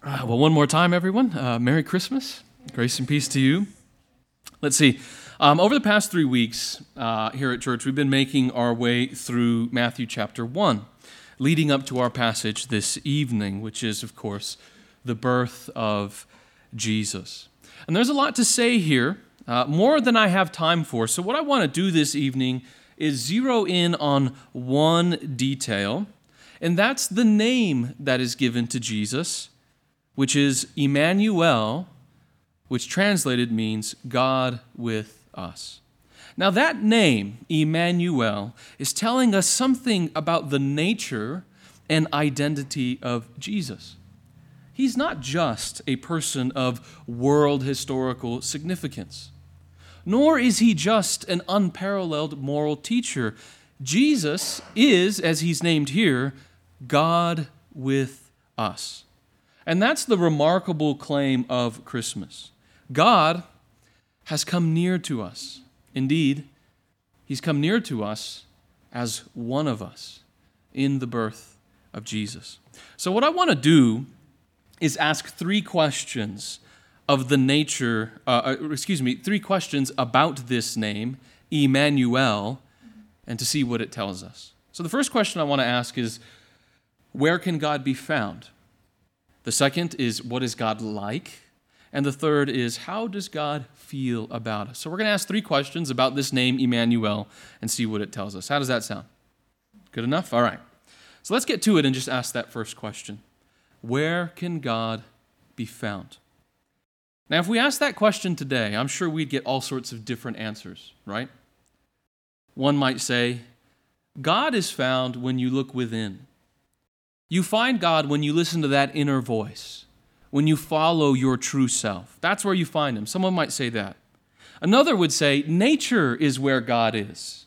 [0.00, 1.36] Uh, well, one more time, everyone.
[1.36, 2.44] Uh, Merry Christmas.
[2.72, 3.66] Grace and peace to you.
[4.62, 5.00] Let's see.
[5.40, 9.06] Um, over the past three weeks uh, here at church, we've been making our way
[9.06, 10.84] through Matthew chapter 1,
[11.40, 14.56] leading up to our passage this evening, which is, of course,
[15.04, 16.28] the birth of
[16.76, 17.48] Jesus.
[17.88, 19.18] And there's a lot to say here,
[19.48, 21.08] uh, more than I have time for.
[21.08, 22.62] So, what I want to do this evening
[22.96, 26.06] is zero in on one detail,
[26.60, 29.50] and that's the name that is given to Jesus,
[30.18, 31.86] which is Immanuel,
[32.66, 35.80] which translated means God with us.
[36.36, 41.44] Now, that name, Immanuel, is telling us something about the nature
[41.88, 43.94] and identity of Jesus.
[44.72, 49.30] He's not just a person of world historical significance
[50.08, 53.34] nor is he just an unparalleled moral teacher.
[53.82, 56.32] Jesus is, as he's named here,
[56.86, 59.04] God with us.
[59.68, 62.52] And that's the remarkable claim of Christmas.
[62.90, 63.42] God
[64.24, 65.60] has come near to us.
[65.94, 66.48] Indeed,
[67.26, 68.46] he's come near to us
[68.94, 70.20] as one of us
[70.72, 71.58] in the birth
[71.92, 72.58] of Jesus.
[72.96, 74.06] So, what I want to do
[74.80, 76.60] is ask three questions
[77.06, 81.18] of the nature, uh, uh, excuse me, three questions about this name,
[81.50, 82.62] Immanuel,
[83.26, 84.52] and to see what it tells us.
[84.72, 86.20] So the first question I want to ask is
[87.12, 88.48] where can God be found?
[89.48, 91.30] The second is what is God like?
[91.90, 94.78] And the third is how does God feel about us?
[94.78, 97.28] So we're going to ask three questions about this name, Immanuel,
[97.62, 98.48] and see what it tells us.
[98.48, 99.06] How does that sound?
[99.90, 100.34] Good enough?
[100.34, 100.58] All right.
[101.22, 103.22] So let's get to it and just ask that first question
[103.80, 105.02] Where can God
[105.56, 106.18] be found?
[107.30, 110.36] Now, if we ask that question today, I'm sure we'd get all sorts of different
[110.36, 111.30] answers, right?
[112.52, 113.40] One might say,
[114.20, 116.26] God is found when you look within.
[117.28, 119.84] You find God when you listen to that inner voice,
[120.30, 122.16] when you follow your true self.
[122.20, 123.06] That's where you find Him.
[123.06, 123.96] Someone might say that.
[124.60, 127.46] Another would say, nature is where God is.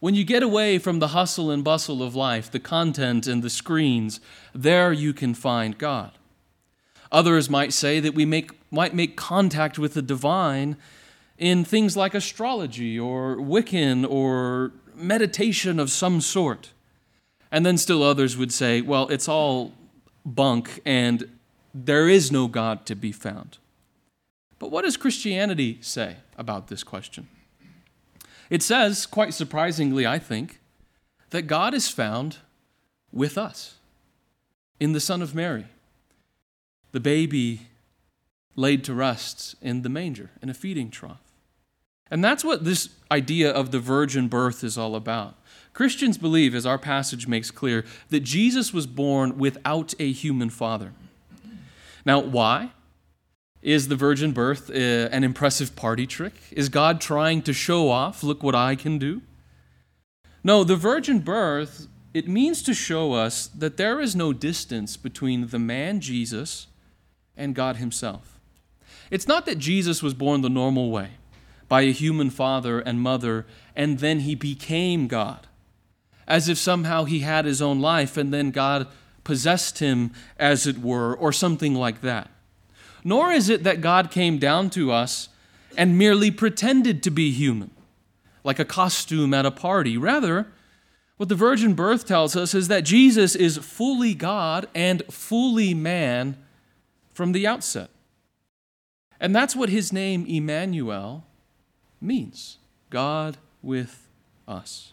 [0.00, 3.50] When you get away from the hustle and bustle of life, the content and the
[3.50, 4.20] screens,
[4.54, 6.12] there you can find God.
[7.10, 10.76] Others might say that we make, might make contact with the divine
[11.36, 16.72] in things like astrology or Wiccan or meditation of some sort.
[17.50, 19.72] And then still others would say, well, it's all
[20.24, 21.28] bunk and
[21.74, 23.58] there is no God to be found.
[24.58, 27.28] But what does Christianity say about this question?
[28.50, 30.60] It says, quite surprisingly, I think,
[31.30, 32.38] that God is found
[33.12, 33.76] with us
[34.80, 35.66] in the Son of Mary
[36.92, 37.66] the baby
[38.56, 41.27] laid to rest in the manger, in a feeding trough.
[42.10, 45.34] And that's what this idea of the virgin birth is all about.
[45.72, 50.92] Christians believe, as our passage makes clear, that Jesus was born without a human father.
[52.04, 52.72] Now, why?
[53.60, 56.34] Is the virgin birth uh, an impressive party trick?
[56.50, 59.22] Is God trying to show off, look what I can do?
[60.42, 65.48] No, the virgin birth, it means to show us that there is no distance between
[65.48, 66.68] the man Jesus
[67.36, 68.38] and God Himself.
[69.10, 71.10] It's not that Jesus was born the normal way,
[71.68, 73.46] by a human father and mother,
[73.76, 75.46] and then He became God,
[76.26, 78.86] as if somehow He had His own life and then God
[79.24, 82.30] possessed Him, as it were, or something like that.
[83.04, 85.28] Nor is it that God came down to us
[85.76, 87.70] and merely pretended to be human,
[88.42, 89.96] like a costume at a party.
[89.96, 90.46] Rather,
[91.18, 96.36] what the virgin birth tells us is that Jesus is fully God and fully man
[97.12, 97.90] from the outset.
[99.20, 101.24] And that's what his name, Immanuel,
[102.00, 102.58] means
[102.90, 104.08] God with
[104.46, 104.92] us.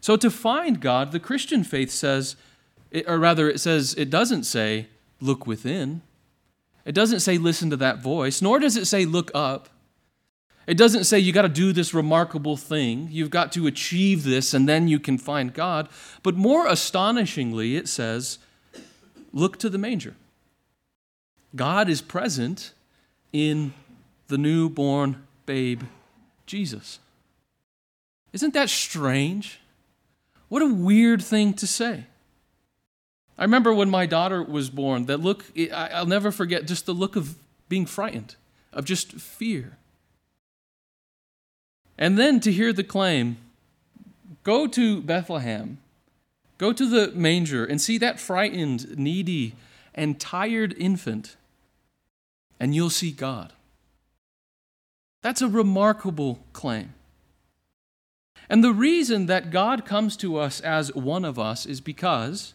[0.00, 2.36] So to find God, the Christian faith says,
[3.06, 4.88] or rather, it says, it doesn't say,
[5.20, 6.02] look within.
[6.84, 9.70] It doesn't say, listen to that voice, nor does it say, look up.
[10.66, 13.08] It doesn't say you got to do this remarkable thing.
[13.10, 15.88] You've got to achieve this and then you can find God.
[16.22, 18.38] But more astonishingly, it says,
[19.32, 20.14] look to the manger.
[21.54, 22.72] God is present
[23.32, 23.74] in
[24.28, 25.82] the newborn babe,
[26.46, 26.98] Jesus.
[28.32, 29.60] Isn't that strange?
[30.48, 32.04] What a weird thing to say.
[33.36, 37.16] I remember when my daughter was born, that look, I'll never forget just the look
[37.16, 37.36] of
[37.68, 38.36] being frightened,
[38.72, 39.76] of just fear.
[41.98, 43.38] And then to hear the claim
[44.42, 45.78] go to Bethlehem,
[46.58, 49.54] go to the manger, and see that frightened, needy,
[49.94, 51.36] and tired infant
[52.64, 53.52] and you'll see God.
[55.24, 56.92] That's a remarkable claim.
[58.50, 62.52] And the reason that God comes to us as one of us is because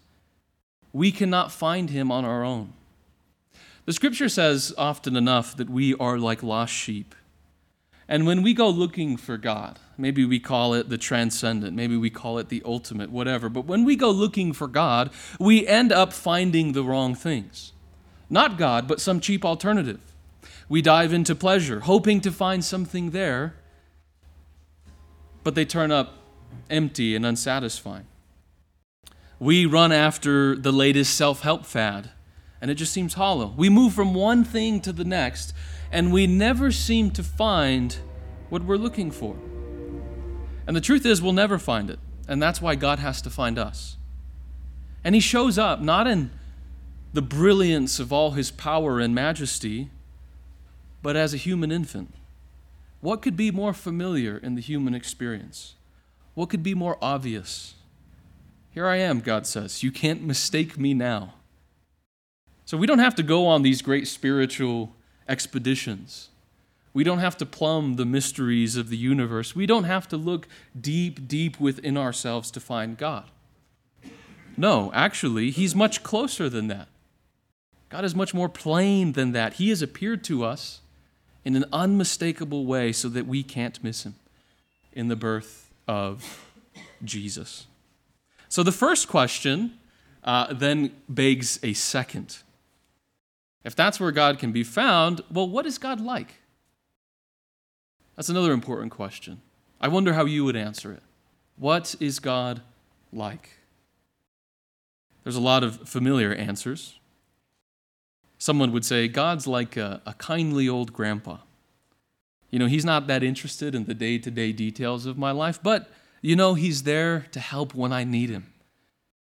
[0.93, 2.73] we cannot find him on our own.
[3.87, 7.15] The scripture says often enough that we are like lost sheep.
[8.07, 12.11] And when we go looking for God, maybe we call it the transcendent, maybe we
[12.11, 16.13] call it the ultimate, whatever, but when we go looking for God, we end up
[16.13, 17.73] finding the wrong things.
[18.29, 20.08] Not God, but some cheap alternative.
[20.69, 23.55] We dive into pleasure, hoping to find something there,
[25.43, 26.13] but they turn up
[26.69, 28.05] empty and unsatisfying.
[29.39, 32.11] We run after the latest self help fad,
[32.61, 33.53] and it just seems hollow.
[33.57, 35.53] We move from one thing to the next,
[35.91, 37.97] and we never seem to find
[38.49, 39.35] what we're looking for.
[40.67, 43.57] And the truth is, we'll never find it, and that's why God has to find
[43.57, 43.97] us.
[45.03, 46.29] And He shows up not in
[47.11, 49.89] the brilliance of all His power and majesty,
[51.01, 52.13] but as a human infant.
[53.01, 55.75] What could be more familiar in the human experience?
[56.33, 57.75] What could be more obvious?
[58.71, 59.83] Here I am, God says.
[59.83, 61.33] You can't mistake me now.
[62.65, 64.95] So we don't have to go on these great spiritual
[65.27, 66.29] expeditions.
[66.93, 69.55] We don't have to plumb the mysteries of the universe.
[69.55, 70.47] We don't have to look
[70.79, 73.25] deep, deep within ourselves to find God.
[74.57, 76.89] No, actually, He's much closer than that.
[77.89, 79.53] God is much more plain than that.
[79.53, 80.81] He has appeared to us
[81.45, 84.15] in an unmistakable way so that we can't miss Him
[84.93, 86.45] in the birth of
[87.03, 87.67] Jesus.
[88.47, 89.77] So the first question
[90.23, 92.39] uh, then begs a second.
[93.63, 96.35] If that's where God can be found, well, what is God like?
[98.15, 99.41] That's another important question.
[99.79, 101.03] I wonder how you would answer it.
[101.57, 102.61] What is God
[103.13, 103.49] like?
[105.23, 106.98] There's a lot of familiar answers.
[108.39, 111.37] Someone would say, God's like a, a kindly old grandpa.
[112.49, 115.59] You know, he's not that interested in the day to day details of my life,
[115.61, 115.91] but,
[116.21, 118.51] you know, he's there to help when I need him.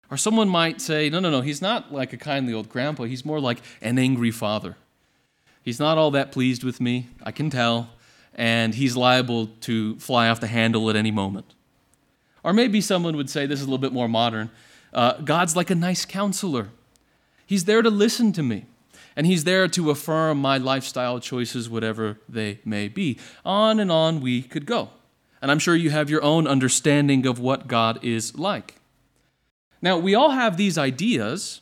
[0.09, 3.03] Or someone might say, no, no, no, he's not like a kindly old grandpa.
[3.03, 4.75] He's more like an angry father.
[5.61, 7.91] He's not all that pleased with me, I can tell,
[8.33, 11.53] and he's liable to fly off the handle at any moment.
[12.43, 14.49] Or maybe someone would say, this is a little bit more modern
[14.93, 16.69] uh, God's like a nice counselor.
[17.45, 18.65] He's there to listen to me,
[19.15, 23.19] and he's there to affirm my lifestyle choices, whatever they may be.
[23.43, 24.89] On and on we could go.
[25.41, 28.75] And I'm sure you have your own understanding of what God is like.
[29.81, 31.61] Now, we all have these ideas,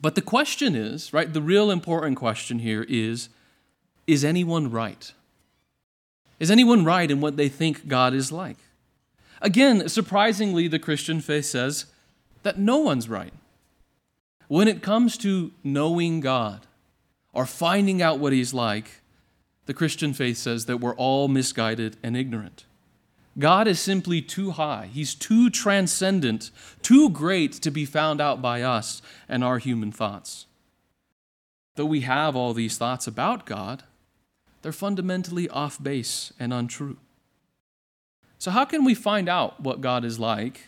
[0.00, 3.30] but the question is, right, the real important question here is
[4.06, 5.12] is anyone right?
[6.38, 8.58] Is anyone right in what they think God is like?
[9.40, 11.86] Again, surprisingly, the Christian faith says
[12.42, 13.32] that no one's right.
[14.48, 16.66] When it comes to knowing God
[17.32, 19.02] or finding out what He's like,
[19.66, 22.64] the Christian faith says that we're all misguided and ignorant.
[23.38, 24.88] God is simply too high.
[24.90, 26.50] He's too transcendent,
[26.80, 30.46] too great to be found out by us and our human thoughts.
[31.74, 33.82] Though we have all these thoughts about God,
[34.62, 36.96] they're fundamentally off base and untrue.
[38.38, 40.60] So, how can we find out what God is like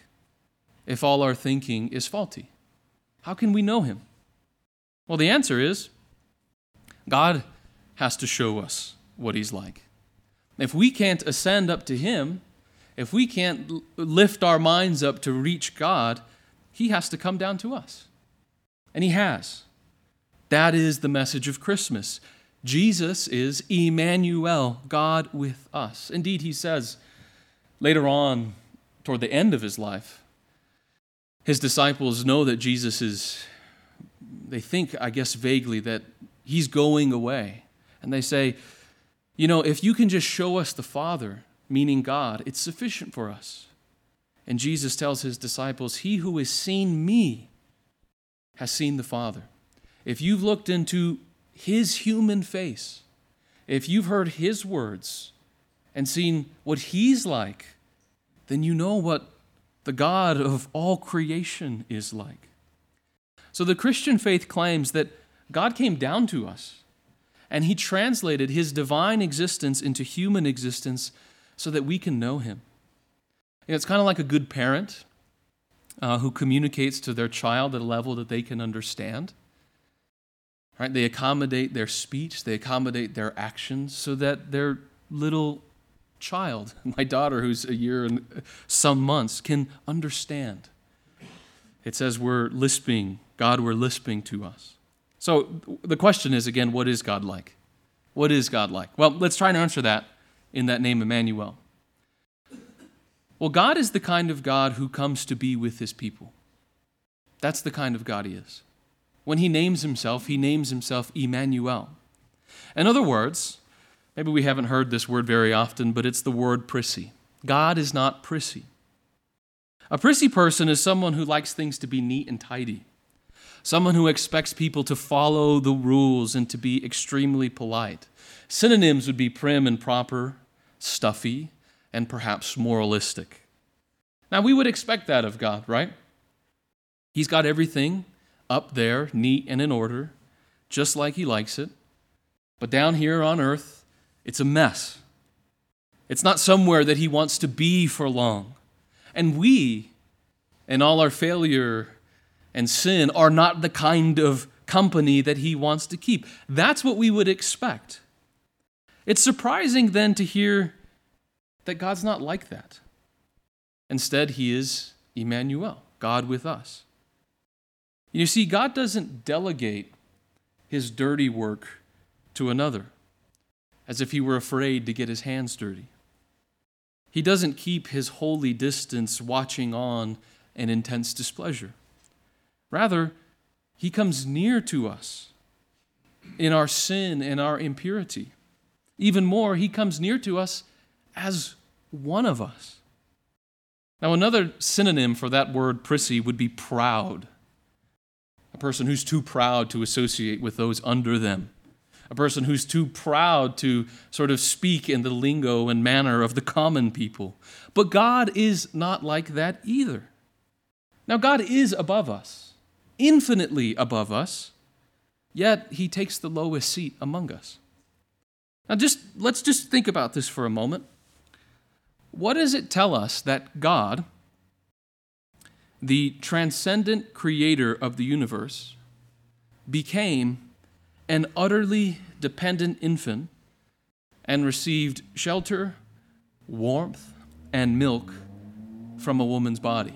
[0.87, 2.51] if all our thinking is faulty?
[3.23, 4.03] How can we know Him?
[5.07, 5.89] Well, the answer is
[7.09, 7.43] God
[7.97, 9.83] has to show us what He's like.
[10.59, 12.41] If we can't ascend up to Him,
[12.97, 16.21] if we can't lift our minds up to reach God,
[16.73, 18.07] He has to come down to us.
[18.93, 19.63] And He has.
[20.49, 22.21] That is the message of Christmas.
[22.65, 26.11] Jesus is Immanuel, God with us.
[26.11, 26.97] Indeed, He says
[27.81, 28.55] later on,
[29.05, 30.23] toward the end of His life,
[31.49, 33.43] His disciples know that Jesus is,
[34.21, 36.03] they think, I guess, vaguely that
[36.45, 37.65] He's going away.
[38.03, 38.57] And they say,
[39.35, 43.31] you know, if you can just show us the Father, meaning God, it's sufficient for
[43.31, 43.69] us.
[44.47, 47.49] And Jesus tells his disciples, He who has seen me
[48.57, 49.45] has seen the Father.
[50.05, 51.19] If you've looked into
[51.55, 53.05] his human face,
[53.67, 55.33] if you've heard his words
[55.95, 57.65] and seen what he's like,
[58.49, 59.31] then you know what
[59.89, 62.51] the God of all creation is like.
[63.53, 65.09] So the Christian faith claims that
[65.51, 66.83] God came down to us
[67.51, 71.11] and he translated his divine existence into human existence
[71.57, 72.61] so that we can know Him.
[73.67, 75.07] It's kind of like a good parent
[76.03, 79.33] uh, who communicates to their child at a level that they can understand.
[80.79, 80.93] Right?
[80.93, 84.81] They accommodate their speech, they accommodate their actions so that their
[85.11, 85.63] little
[86.19, 90.69] child, my daughter who's a year and some months, can understand.
[91.85, 94.75] It says we're lisping, God, we're lisping to us.
[95.19, 97.55] So the question is again, what is God like?
[98.15, 98.91] What is God like?
[98.97, 100.05] Well, let's try and answer that
[100.53, 101.57] in that name, Immanuel?
[103.39, 106.33] Well, God is the kind of God who comes to be with his people.
[107.41, 108.63] That's the kind of God he is.
[109.25, 111.91] When he names himself, he names himself Immanuel.
[112.75, 113.59] In other words,
[114.19, 117.13] maybe we haven't heard this word very often, but it's the word prissy.
[117.47, 118.65] God is not prissy.
[119.93, 122.83] A prissy person is someone who likes things to be neat and tidy,
[123.63, 128.09] someone who expects people to follow the rules and to be extremely polite.
[128.49, 130.35] Synonyms would be prim and proper,
[130.81, 131.51] stuffy,
[131.93, 133.43] and perhaps moralistic.
[134.33, 135.93] Now, we would expect that of God, right?
[137.15, 138.05] He's got everything
[138.51, 140.11] up there, neat and in order,
[140.69, 141.71] just like He likes it.
[142.59, 143.78] But down here on earth,
[144.29, 144.99] it's a mess.
[146.11, 148.57] It's not somewhere that He wants to be for long.
[149.15, 149.89] And we,
[150.69, 151.89] in all our failure
[152.53, 156.27] and sin, are not the kind of company that He wants to keep.
[156.47, 158.01] That's what we would expect.
[159.07, 160.75] It's surprising then to hear
[161.65, 162.81] that God's not like that.
[163.89, 166.83] Instead, He is Immanuel, God with us.
[168.13, 169.95] You see, God doesn't delegate
[170.69, 171.81] His dirty work
[172.35, 172.89] to another
[173.89, 175.87] as if He were afraid to get His hands dirty.
[177.11, 180.19] He doesn't keep His holy distance watching on
[180.55, 181.73] in intense displeasure.
[182.71, 183.13] Rather,
[183.77, 185.31] He comes near to us
[186.39, 188.33] in our sin and our impurity.
[188.99, 190.65] Even more, he comes near to us
[191.15, 191.55] as
[191.91, 192.77] one of us.
[194.03, 197.27] Now, another synonym for that word prissy would be proud.
[198.53, 201.51] A person who's too proud to associate with those under them.
[202.11, 206.35] A person who's too proud to sort of speak in the lingo and manner of
[206.35, 207.37] the common people.
[207.75, 210.09] But God is not like that either.
[211.07, 212.55] Now, God is above us,
[212.99, 214.53] infinitely above us,
[215.33, 217.59] yet he takes the lowest seat among us.
[218.69, 220.85] Now, just let's just think about this for a moment.
[222.11, 224.05] What does it tell us that God,
[225.81, 228.77] the transcendent creator of the universe,
[229.71, 230.48] became
[231.09, 233.29] an utterly dependent infant
[234.25, 235.75] and received shelter,
[236.47, 237.13] warmth,
[237.53, 238.13] and milk
[238.99, 239.95] from a woman's body?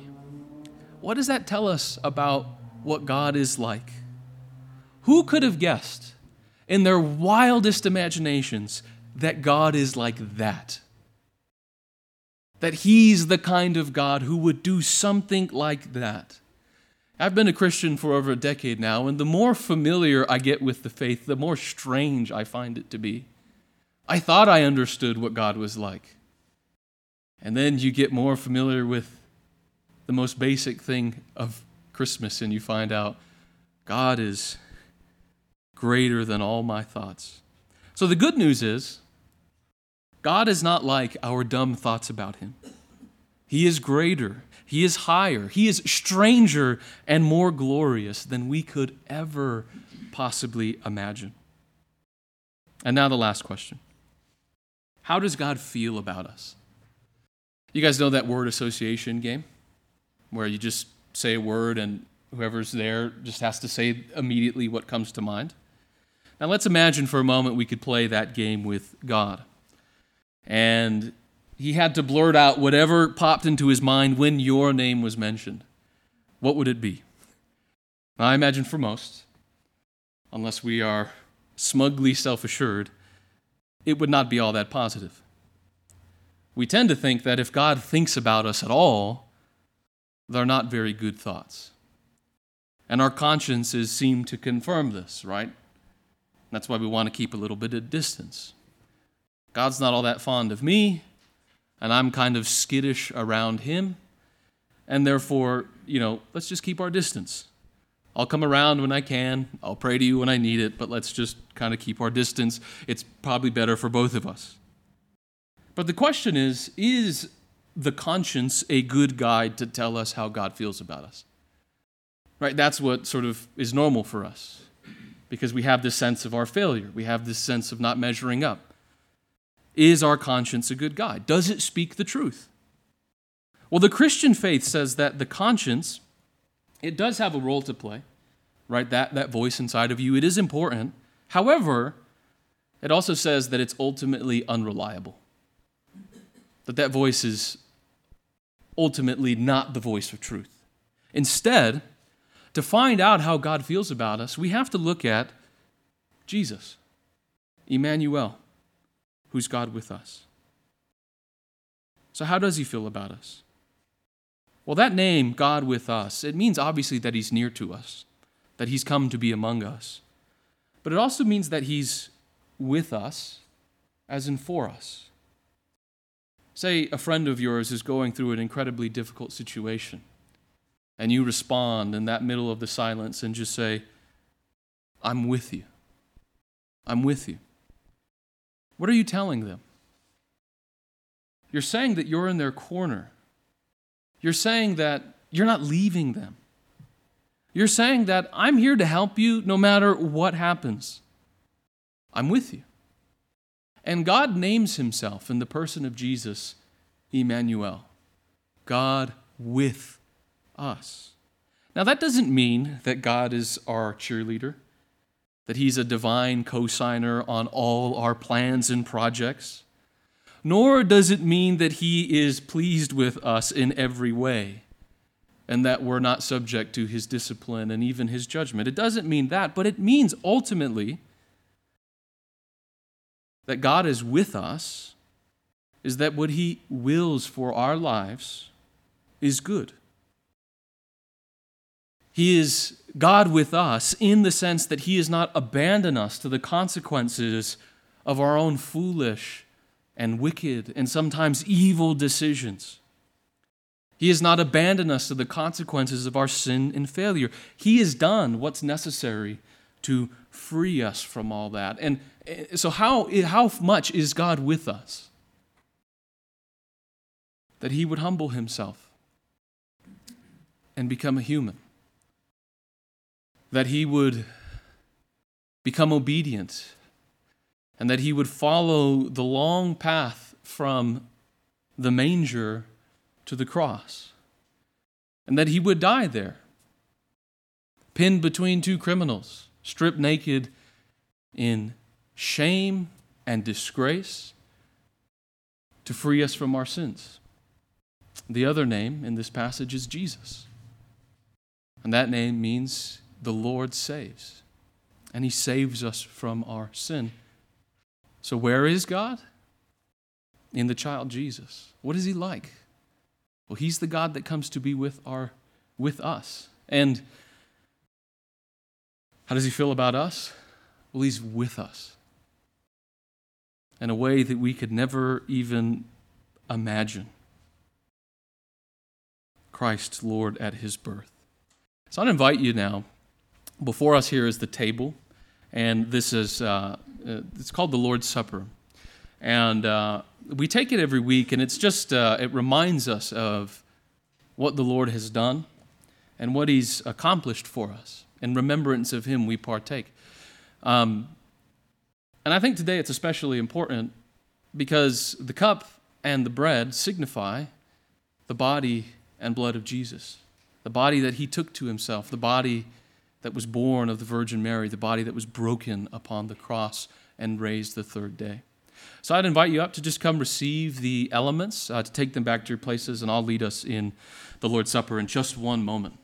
[1.01, 2.47] What does that tell us about
[2.83, 3.91] what God is like?
[5.03, 6.15] Who could have guessed
[6.69, 8.83] in their wildest imaginations
[9.15, 10.81] that God is like that.
[12.61, 16.41] That He's the kind of God who would do something like that.
[17.23, 20.61] I've been a Christian for over a decade now, and the more familiar I get
[20.61, 23.27] with the faith, the more strange I find it to be.
[24.09, 26.17] I thought I understood what God was like.
[27.41, 29.21] And then you get more familiar with
[30.07, 31.63] the most basic thing of
[31.93, 33.19] Christmas, and you find out
[33.85, 34.59] God is
[35.77, 37.41] greater than all my thoughts.
[37.95, 38.99] So the good news is,
[40.23, 42.57] God is not like our dumb thoughts about him.
[43.53, 48.97] He is greater, he is higher, he is stranger and more glorious than we could
[49.09, 49.67] ever
[50.11, 51.35] possibly imagine.
[52.83, 53.79] And now the last question
[55.03, 56.57] How does God feel about us?
[57.75, 59.45] You guys know that word association game
[60.31, 64.87] where you just say a word and whoever's there just has to say immediately what
[64.87, 65.53] comes to mind?
[66.41, 69.43] Now let's imagine for a moment we could play that game with God.
[70.47, 71.13] And
[71.63, 75.63] he had to blurt out whatever popped into his mind when your name was mentioned.
[76.41, 77.05] What would it be?
[78.19, 79.23] I imagine for most,
[80.33, 81.13] unless we are
[81.55, 82.91] smugly self assured,
[83.87, 85.23] it would not be all that positive.
[86.57, 89.29] We tend to think that if God thinks about us at all,
[90.29, 91.71] they're not very good thoughts.
[92.89, 95.53] And our consciences seem to confirm this, right?
[96.51, 98.53] That's why we want to keep a little bit of distance.
[99.53, 101.05] God's not all that fond of me,
[101.83, 103.97] and I'm kind of skittish around him.
[104.87, 107.49] And therefore, you know, let's just keep our distance.
[108.15, 109.49] I'll come around when I can.
[109.63, 112.11] I'll pray to you when I need it, but let's just kind of keep our
[112.11, 112.61] distance.
[112.87, 114.57] It's probably better for both of us.
[115.75, 117.31] But the question is is
[117.75, 121.25] the conscience a good guide to tell us how God feels about us?
[122.39, 122.57] Right?
[122.57, 124.63] That's what sort of is normal for us
[125.29, 126.91] because we have this sense of our failure.
[126.95, 128.72] We have this sense of not measuring up.
[129.75, 131.27] Is our conscience a good guide?
[131.27, 132.49] Does it speak the truth?
[133.71, 136.01] Well, the Christian faith says that the conscience,
[136.83, 138.03] it does have a role to play,
[138.69, 138.89] right?
[138.91, 140.93] That, that voice inside of you, it is important.
[141.29, 141.95] However,
[142.83, 145.19] it also says that it's ultimately unreliable.
[146.67, 147.59] That that voice is
[148.77, 150.65] ultimately not the voice of truth.
[151.15, 151.83] Instead,
[152.53, 155.31] to find out how God feels about us, we have to look at
[156.27, 156.77] Jesus,
[157.67, 158.39] Immanuel,
[159.33, 160.23] who's God with us.
[162.13, 163.43] So, how does he feel about us?
[164.65, 168.05] Well, that name, God with us, it means obviously that he's near to us.
[168.59, 170.03] that he's come to be among us.
[170.85, 172.11] But it also means that he's
[172.59, 173.41] with us,
[174.09, 175.09] as in for us.
[176.55, 180.03] Say a friend of yours is going through an incredibly difficult situation,
[180.97, 183.83] and you respond in that middle of the silence and just say,
[185.03, 185.65] I'm with you.
[186.87, 187.39] I'm with you.
[188.77, 189.61] What are you telling them?
[191.51, 193.11] You're saying that you're in their corner.
[194.21, 196.37] You're saying that you're not leaving them.
[197.53, 201.01] You're saying that I'm here to help you no matter what happens.
[202.15, 202.63] I'm with you.
[203.85, 206.55] And God names himself in the person of Jesus,
[207.11, 207.85] Immanuel,
[208.65, 209.99] God with
[210.57, 211.11] us.
[211.75, 214.55] Now, that doesn't mean that God is our cheerleader,
[215.47, 219.65] that he's a divine cosigner on all our plans and projects,
[220.45, 224.63] nor does it mean that he is pleased with us in every way
[225.49, 228.69] and that we're not subject to his discipline and even his judgment.
[228.69, 230.99] It doesn't mean that, but it means ultimately
[233.47, 234.95] that God is with us,
[235.83, 238.51] is that what he wills for our lives
[239.21, 239.73] is good.
[242.13, 246.29] He is God with us in the sense that He has not abandoned us to
[246.29, 247.57] the consequences
[248.05, 249.45] of our own foolish
[249.97, 252.81] and wicked and sometimes evil decisions.
[253.97, 257.31] He has not abandoned us to the consequences of our sin and failure.
[257.57, 259.39] He has done what's necessary
[259.83, 261.79] to free us from all that.
[261.81, 265.09] And eh, so, how, how much is God with us?
[267.61, 268.91] That He would humble Himself
[270.77, 271.59] and become a human,
[273.53, 274.25] that He would
[275.63, 276.75] become obedient,
[277.79, 281.07] and that He would follow the long path from
[281.79, 282.65] the manger
[283.27, 284.13] to the cross,
[285.27, 286.37] and that he would die there,
[287.95, 290.49] pinned between two criminals, stripped naked
[291.35, 291.75] in
[292.15, 292.89] shame
[293.27, 294.33] and disgrace
[295.85, 297.19] to free us from our sins.
[298.29, 300.47] The other name in this passage is Jesus.
[301.83, 304.43] And that name means the Lord saves.
[305.15, 307.13] And he saves us from our sin.
[308.21, 309.19] So, where is God?
[310.53, 311.73] In the child Jesus.
[311.81, 312.51] What is he like?
[313.49, 315.33] Well, he's the God that comes to be with our
[315.79, 316.49] with us.
[316.69, 317.03] And
[319.27, 320.33] how does he feel about us?
[320.93, 321.97] Well, he's with us
[323.81, 325.85] in a way that we could never even
[326.49, 327.09] imagine.
[329.51, 331.11] Christ, Lord, at his birth.
[331.91, 332.85] So I'd invite you now.
[333.63, 334.95] Before us here is the table,
[335.53, 338.47] and this is uh, uh it's called the Lord's Supper,
[339.21, 343.63] and uh, we take it every week, and it's just, uh, it reminds us of
[344.37, 345.45] what the Lord has done
[346.19, 348.05] and what He's accomplished for us.
[348.21, 349.93] In remembrance of Him, we partake.
[350.63, 351.09] Um,
[352.25, 353.93] and I think today it's especially important
[354.57, 355.71] because the cup
[356.05, 357.45] and the bread signify
[358.27, 358.87] the body
[359.21, 360.19] and blood of Jesus,
[360.63, 362.67] the body that He took to Himself, the body
[363.23, 366.89] that was born of the Virgin Mary, the body that was broken upon the cross
[367.19, 368.43] and raised the third day.
[369.01, 372.25] So I'd invite you up to just come receive the elements, uh, to take them
[372.25, 373.93] back to your places, and I'll lead us in
[374.41, 375.99] the Lord's Supper in just one moment.